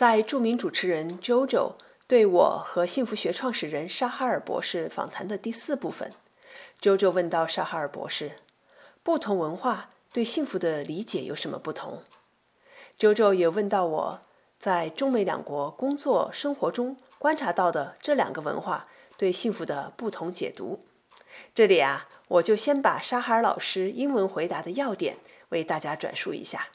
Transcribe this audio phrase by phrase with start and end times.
[0.00, 1.74] 在著名主持人 JoJo
[2.06, 6.14] 对我和幸福学创始人沙哈尔博士访谈的第四部分
[6.80, 8.38] ，JoJo 问到沙哈尔博士
[9.04, 12.02] ：“不同文化对幸福的理解有什么不同
[12.98, 14.20] ？”JoJo 也问到我
[14.58, 18.88] 在中美两国工作生活中观察到的这两个文化
[19.18, 20.82] 对幸福的不同解读。
[21.54, 25.18] 这里啊，我就先把沙哈尔老师英文回答的要点
[25.50, 26.68] 为大家转述一下。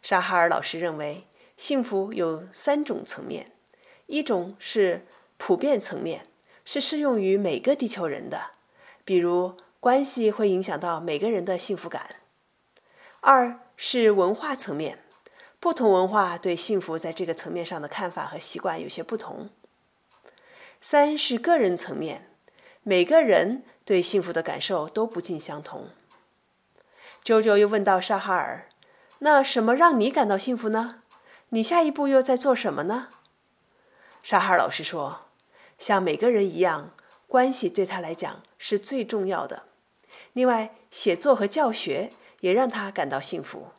[0.00, 1.26] 沙哈尔老师认为。
[1.60, 3.52] 幸福有三种层面，
[4.06, 5.04] 一种是
[5.36, 6.26] 普遍层面，
[6.64, 8.52] 是适用于每个地球人的，
[9.04, 12.00] 比如关系会影响到每个人的幸福感；
[13.20, 15.00] 二是文化层面，
[15.60, 19.50] 不同文化对幸福在这个层面上的看法和习惯有些不同；
[20.80, 22.30] 三是个人层面，
[22.82, 25.88] 每个人对幸福的感受都不尽相同。
[27.22, 28.70] 周周又问到沙哈尔
[29.20, 30.96] ：“那什么让你感到幸福呢？”
[31.52, 33.08] 你下一步又在做什么呢？
[34.22, 35.22] 沙哈尔老师说
[35.78, 36.92] ：“像每个人一样，
[37.26, 39.64] 关系对他来讲是最重要的。
[40.32, 43.70] 另外，写作和教学也让他感到幸福。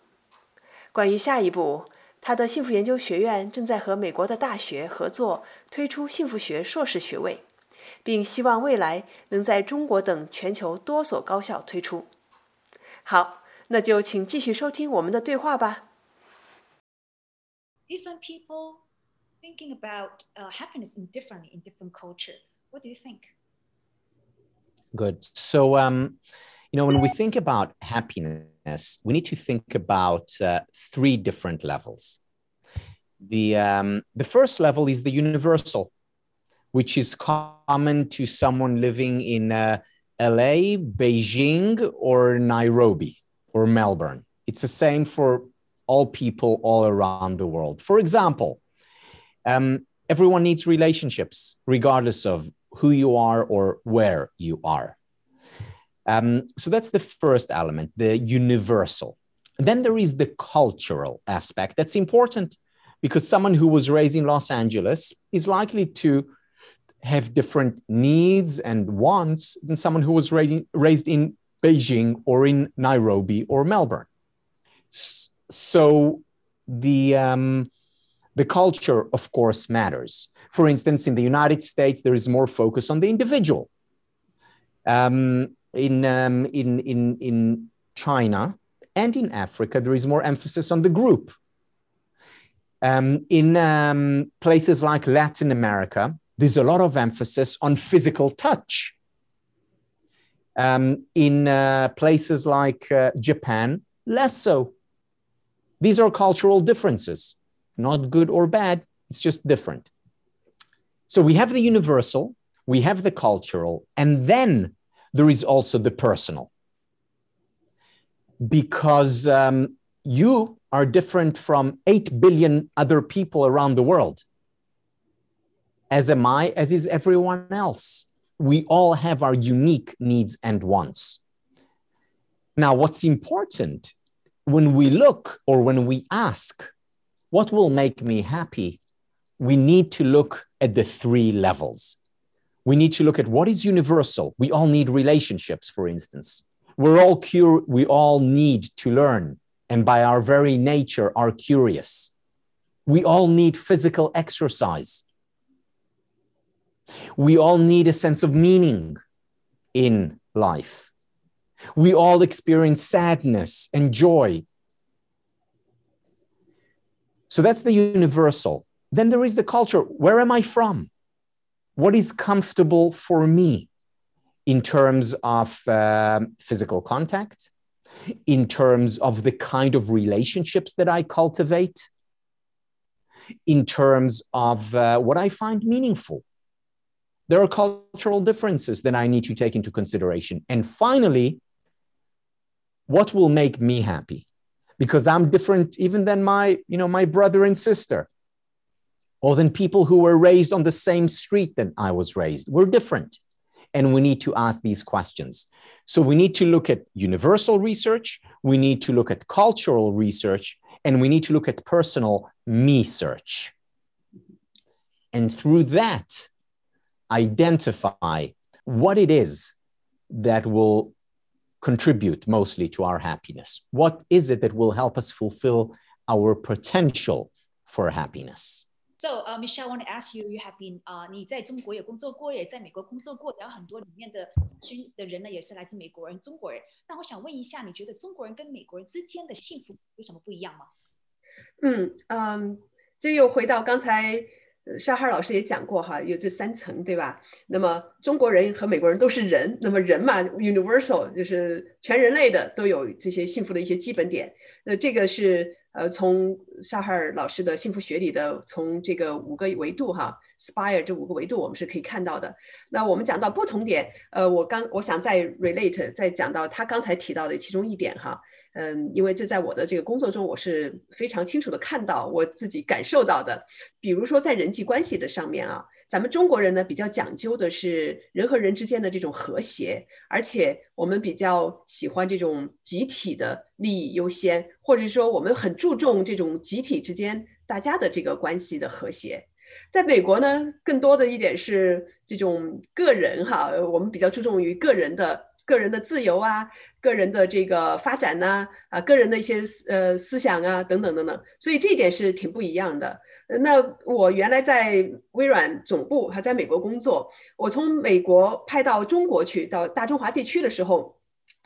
[0.91, 1.85] 关于下一步，
[2.19, 7.45] 他的幸福研究学院正在和美国的大学合作推出幸福学硕士学位，
[8.03, 12.07] 并希望未来能在中国等全球多所高校推出。
[13.03, 15.85] 好，那就请继续收听我们的对话吧。”
[17.91, 18.63] Different people
[19.41, 22.39] thinking about uh, happiness in differently in different culture.
[22.71, 23.21] What do you think?
[24.95, 25.17] Good.
[25.35, 25.95] So, um,
[26.71, 30.61] you know, when we think about happiness, we need to think about uh,
[30.93, 32.19] three different levels.
[33.33, 35.91] The um, the first level is the universal,
[36.71, 39.79] which is common to someone living in uh,
[40.19, 41.75] LA, Beijing,
[42.09, 43.17] or Nairobi
[43.53, 44.25] or Melbourne.
[44.47, 45.43] It's the same for
[45.91, 47.81] all people all around the world.
[47.81, 48.61] For example,
[49.45, 54.97] um, everyone needs relationships, regardless of who you are or where you are.
[56.05, 59.17] Um, so that's the first element, the universal.
[59.57, 61.75] And then there is the cultural aspect.
[61.75, 62.55] That's important
[63.01, 66.09] because someone who was raised in Los Angeles is likely to
[67.03, 73.43] have different needs and wants than someone who was raised in Beijing or in Nairobi
[73.49, 74.07] or Melbourne
[75.51, 76.21] so
[76.67, 77.71] the um,
[78.35, 80.29] the culture, of course, matters.
[80.51, 83.69] For instance, in the United States, there is more focus on the individual.
[84.85, 88.57] Um, in, um, in, in, in China
[88.95, 91.33] and in Africa, there is more emphasis on the group.
[92.81, 98.95] Um, in um, places like Latin America, there's a lot of emphasis on physical touch.
[100.57, 104.73] Um, in uh, places like uh, Japan, less so.
[105.81, 107.35] These are cultural differences,
[107.75, 109.89] not good or bad, it's just different.
[111.07, 112.35] So we have the universal,
[112.67, 114.75] we have the cultural, and then
[115.11, 116.51] there is also the personal.
[118.47, 124.23] Because um, you are different from 8 billion other people around the world.
[125.89, 128.05] As am I, as is everyone else.
[128.39, 131.19] We all have our unique needs and wants.
[132.55, 133.93] Now, what's important
[134.45, 136.71] when we look or when we ask,
[137.29, 138.79] what will make me happy?
[139.39, 141.97] We need to look at the three levels.
[142.65, 144.35] We need to look at what is universal.
[144.37, 146.43] We all need relationships, for instance.
[146.77, 152.11] We're all cur- we all need to learn, and by our very nature are curious.
[152.85, 155.03] We all need physical exercise.
[157.15, 158.97] We all need a sense of meaning
[159.73, 160.90] in life.
[161.75, 164.43] We all experience sadness and joy.
[167.27, 168.65] So that's the universal.
[168.91, 169.81] Then there is the culture.
[169.81, 170.89] Where am I from?
[171.75, 173.69] What is comfortable for me
[174.45, 177.51] in terms of uh, physical contact,
[178.25, 181.89] in terms of the kind of relationships that I cultivate,
[183.45, 186.23] in terms of uh, what I find meaningful?
[187.29, 190.43] There are cultural differences that I need to take into consideration.
[190.49, 191.39] And finally,
[192.91, 194.27] what will make me happy?
[194.77, 198.09] Because i'm different even than my you know my brother and sister
[199.21, 202.47] or than people who were raised on the same street that i was raised.
[202.49, 203.19] We're different.
[203.73, 205.47] And we need to ask these questions.
[205.85, 210.57] So we need to look at universal research we need to look at cultural research
[210.83, 213.53] and we need to look at personal me search.
[215.13, 216.27] And through that
[217.11, 218.27] identify
[218.65, 219.53] what it is
[220.09, 220.93] that will
[221.60, 223.62] contribute mostly to our happiness?
[223.70, 225.72] What is it that will help us fulfill
[226.08, 227.32] our potential
[227.66, 228.64] for happiness.
[228.98, 236.62] So, uh, Michelle, I want to ask you, you have been 啊、uh,，你在中国也工作过，也在美国工作过，然后很多里面的咨询的人呢，也是来自美国人、中国人。
[236.88, 240.66] 那我想问一下，你觉得中国人跟美国人之间的幸福有什么不一样吗？
[241.60, 242.58] 嗯嗯，
[242.98, 244.24] 这又回到刚才
[244.77, 247.21] 沙哈尔老师也讲过哈，有这三层对吧？
[247.47, 254.33] 那么中国人和美国人都是人，那么人嘛，universal 就是全人类的都有这些幸福的一些基本点。
[254.63, 255.57] 那这个是。
[255.73, 262.35] 呃，从沙哈尔老师的幸福学里的，从这个五个维度哈，spire 这五个维度，我们是可以看到的。
[262.67, 268.19] 那我们讲到不同点，呃，我刚我想再 relate 再讲到他刚才提到的其中一点哈。
[268.53, 273.41] 嗯，因为这在我的这个工作中，我是非常清楚的看到我自己感受到的。
[273.79, 289.25] 比如说在人际关系的上面啊，咱们中国人呢比较讲究的是人和人之间的这种和谐，而且我们比较喜欢这种集体的利益优先，或者说我们很注重这种集体之间大家的这个关系的和谐。
[289.71, 295.31] 在美国呢，更多的一点是这种个人哈，我们比较注重于个人的。
[295.43, 296.47] 个人的自由啊，
[296.81, 302.99] 个人的这个发展呐，啊，个人的一些思呃思想啊，等等等等，所以这一点是挺不一样的。
[303.39, 310.97] 那我原来在微软总部，还在美国工作，我从美国派到中国去，到大中华地区的时候。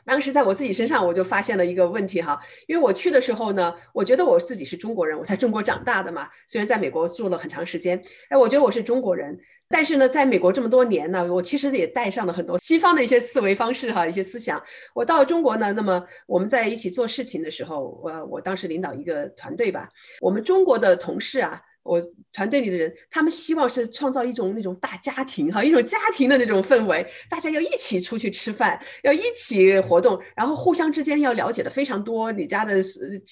[0.06, 9.36] 当时在我自己身上，我就发现了一个问题哈，因为我去的时候呢，我觉得我自己是中国人，我在中国长大的嘛，虽然在美国住了很长时间，哎，我觉得我是中国人，
[9.68, 14.62] 但是呢，在美国这么多年呢，我其实也带上了很多西方的一些思维方式哈，一些思想。
[14.94, 19.88] 我到中国呢，那么我们在一起做事情的时候，我我当时领导一个团队吧，
[20.20, 21.60] 我们中国的同事啊。
[21.86, 22.02] 我
[22.32, 32.82] 团队里的人，他们希望是创造一种那种大家庭哈，一种家庭的那种氛围，大家要一起出去吃饭，要一起活动，然后互相之间要了解的非常多，你家的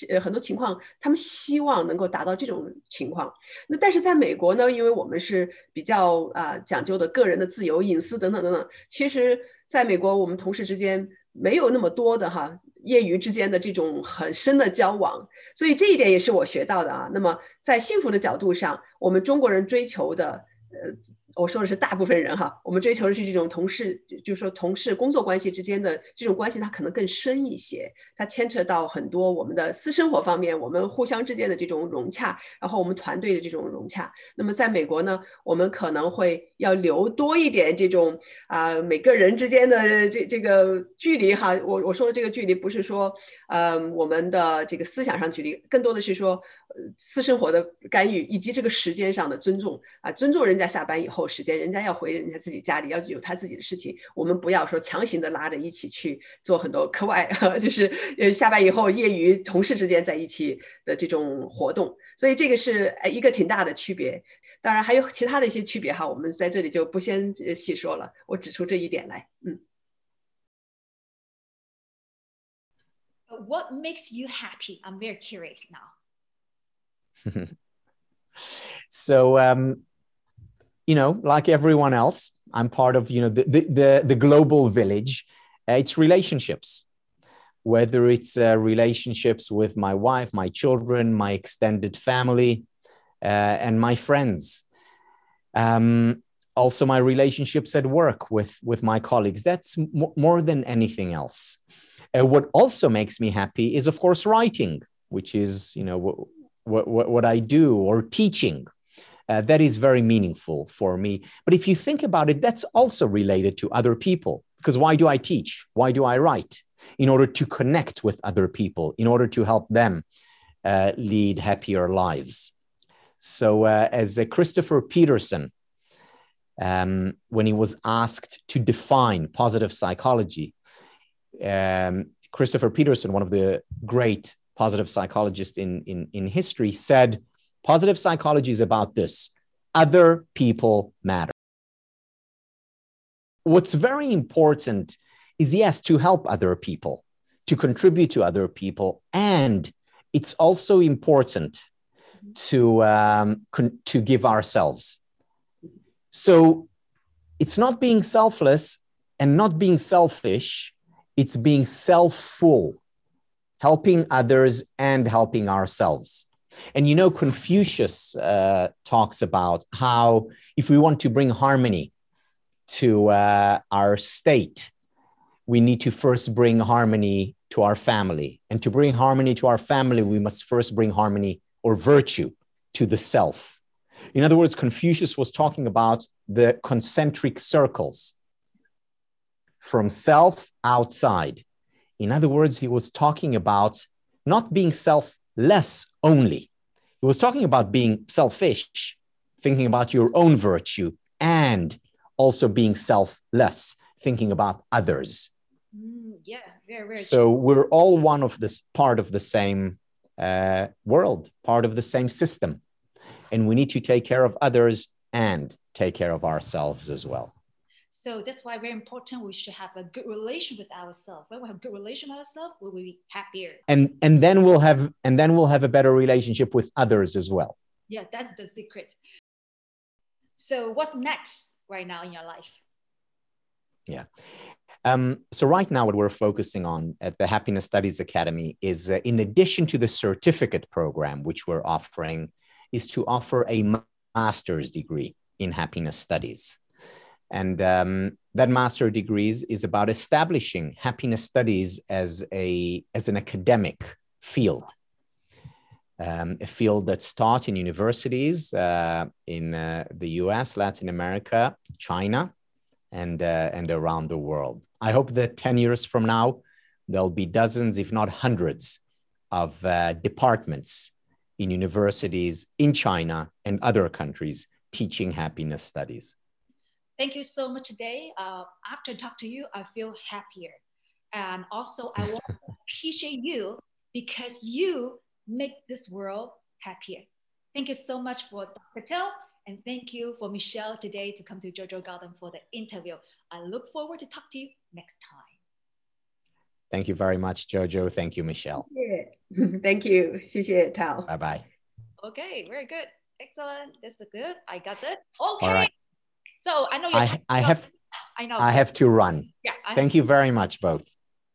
[0.08, 3.32] 呃很多情况，他们希望能够达到这种情况。
[3.66, 12.58] 那但是在美国呢，因为我们是比较啊讲究的个人的自由、隐私等等等等，其实在美国我们同事之间没有那么多的哈。
[12.84, 15.26] 业余之间的这种很深的交往，
[15.56, 17.10] 所以这一点也是我学到的啊。
[17.14, 20.32] 那么在幸福的角度上，我们中国人追求的，
[20.70, 20.94] 呃。
[21.36, 34.12] 我说的是大部分人哈，我们追求的是这种同事，就是说同事工作关系之间的这种关系，它可能更深一些，它牵扯到很多我们的私生活方面，我们互相之间的这种融洽，然后我们团队的这种融洽。
[34.36, 38.16] 那么在美国呢，我们可能会要留多一点这种
[38.46, 41.52] 啊每个人之间的这这个距离哈。
[41.64, 43.12] 我我说的这个距离不是说
[43.48, 46.40] 呃我们的这个思想上距离，更多的是说
[46.76, 51.23] 呃私生活的干预以及这个时间上的尊重啊，尊重人家下班以后。
[51.26, 57.28] 时间，人家要回人家自己家里，要有他自己的事情，我们不要说强行的拉着一起去做很多课外，
[57.60, 57.86] 就是
[58.18, 64.22] 呃下班以后业余同事之间在一起的这种活动，所以这个是一个挺大的区别。
[64.60, 69.28] 当然还有其他的一些区别哈，我们在这里就不先细说了，我指出这一点来。
[69.44, 69.60] 嗯。
[73.46, 74.80] What makes you happy?
[74.82, 75.94] I'm very curious now.
[78.88, 79.84] so um.
[80.86, 84.68] You know, like everyone else, I'm part of, you know, the, the, the, the global
[84.68, 85.24] village.
[85.68, 86.84] Uh, it's relationships,
[87.62, 92.64] whether it's uh, relationships with my wife, my children, my extended family,
[93.22, 94.64] uh, and my friends.
[95.54, 96.22] Um,
[96.56, 99.42] also, my relationships at work with, with my colleagues.
[99.42, 101.58] That's m- more than anything else.
[102.16, 105.98] Uh, what also makes me happy is, of course, writing, which is, you know,
[106.64, 108.66] what, what, what I do, or teaching
[109.28, 111.22] uh, that is very meaningful for me.
[111.44, 114.44] But if you think about it, that's also related to other people.
[114.58, 115.66] Because why do I teach?
[115.74, 116.62] Why do I write?
[116.98, 120.04] In order to connect with other people, in order to help them
[120.64, 122.52] uh, lead happier lives.
[123.18, 125.50] So, uh, as Christopher Peterson,
[126.60, 130.52] um, when he was asked to define positive psychology,
[131.42, 137.22] um, Christopher Peterson, one of the great positive psychologists in, in, in history, said,
[137.64, 139.30] Positive psychology is about this
[139.74, 141.32] other people matter.
[143.42, 144.96] What's very important
[145.38, 147.04] is, yes, to help other people,
[147.46, 149.02] to contribute to other people.
[149.12, 149.70] And
[150.12, 151.60] it's also important
[152.34, 155.00] to, um, con- to give ourselves.
[156.10, 156.68] So
[157.40, 158.78] it's not being selfless
[159.18, 160.72] and not being selfish,
[161.16, 162.80] it's being self full,
[163.60, 166.26] helping others and helping ourselves.
[166.74, 171.92] And you know, Confucius uh, talks about how if we want to bring harmony
[172.66, 174.70] to uh, our state,
[175.46, 178.40] we need to first bring harmony to our family.
[178.50, 182.30] And to bring harmony to our family, we must first bring harmony or virtue
[182.74, 183.60] to the self.
[184.12, 188.14] In other words, Confucius was talking about the concentric circles
[189.58, 191.44] from self outside.
[191.98, 193.86] In other words, he was talking about
[194.26, 194.72] not being
[195.36, 196.50] selfless only,
[197.00, 198.96] he was talking about being selfish,
[199.42, 201.78] thinking about your own virtue, and
[202.16, 205.30] also being selfless, thinking about others.
[205.76, 206.96] Mm, yeah, very, very.
[206.96, 209.78] So we're all one of this part of the same
[210.18, 212.60] uh, world, part of the same system.
[213.32, 217.34] And we need to take care of others and take care of ourselves as well.
[217.96, 219.22] So that's why very important.
[219.22, 221.26] We should have a good relation with ourselves.
[221.28, 223.52] When we have a good relation with ourselves, we will be happier.
[223.68, 227.30] And and then we'll have and then we'll have a better relationship with others as
[227.30, 227.56] well.
[227.88, 228.92] Yeah, that's the secret.
[230.38, 232.50] So what's next right now in your life?
[233.86, 234.04] Yeah.
[234.84, 238.98] Um, so right now, what we're focusing on at the Happiness Studies Academy is, uh,
[239.04, 242.32] in addition to the certificate program which we're offering,
[242.72, 243.62] is to offer a
[244.16, 246.58] master's degree in happiness studies.
[247.30, 253.96] And um, that master degrees is about establishing happiness studies as a as an academic
[254.22, 254.64] field,
[255.98, 262.32] um, a field that's taught in universities uh, in uh, the U.S., Latin America, China,
[262.92, 264.62] and uh, and around the world.
[264.80, 266.40] I hope that ten years from now
[266.88, 268.80] there'll be dozens, if not hundreds,
[269.30, 270.92] of uh, departments
[271.38, 276.16] in universities in China and other countries teaching happiness studies.
[276.98, 278.12] Thank you so much today.
[278.18, 280.52] Uh, after talk to you, I feel happier.
[281.12, 282.36] And also I want to
[282.68, 283.58] appreciate you
[283.92, 287.00] because you make this world happier.
[287.54, 288.86] Thank you so much for Dr.
[288.86, 289.12] Tal
[289.46, 292.96] and thank you for Michelle today to come to Jojo Garden for the interview.
[293.30, 295.38] I look forward to talk to you next time.
[296.70, 297.92] Thank you very much, Jojo.
[297.92, 298.66] Thank you, Michelle.
[299.62, 300.18] Thank you.
[300.26, 301.02] 谢谢 Tao.
[301.02, 301.44] Bye bye.
[302.02, 302.88] Okay, very good.
[303.20, 303.76] Excellent.
[303.80, 304.36] This is good.
[304.48, 304.98] I got it.
[305.20, 305.68] Okay.
[306.44, 307.62] So I know you're I, I have
[308.18, 308.36] I know.
[308.38, 309.32] I have to run.
[309.42, 309.54] yeah.
[309.64, 310.84] I Thank you very much, both.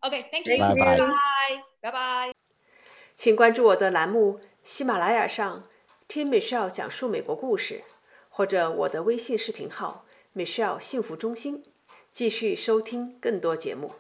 [0.05, 0.53] Okay, thank you.
[0.53, 0.59] You.
[0.59, 0.97] Bye-bye.
[0.99, 1.55] Bye.
[1.81, 2.31] Bye bye.
[3.15, 5.63] 请关注我的栏目喜马拉雅上
[6.07, 7.83] 听 Michelle 讲述美国故事，
[8.29, 11.63] 或者我的微信视频号 Michelle 幸福中心，
[12.11, 13.95] 继续收听更多节目。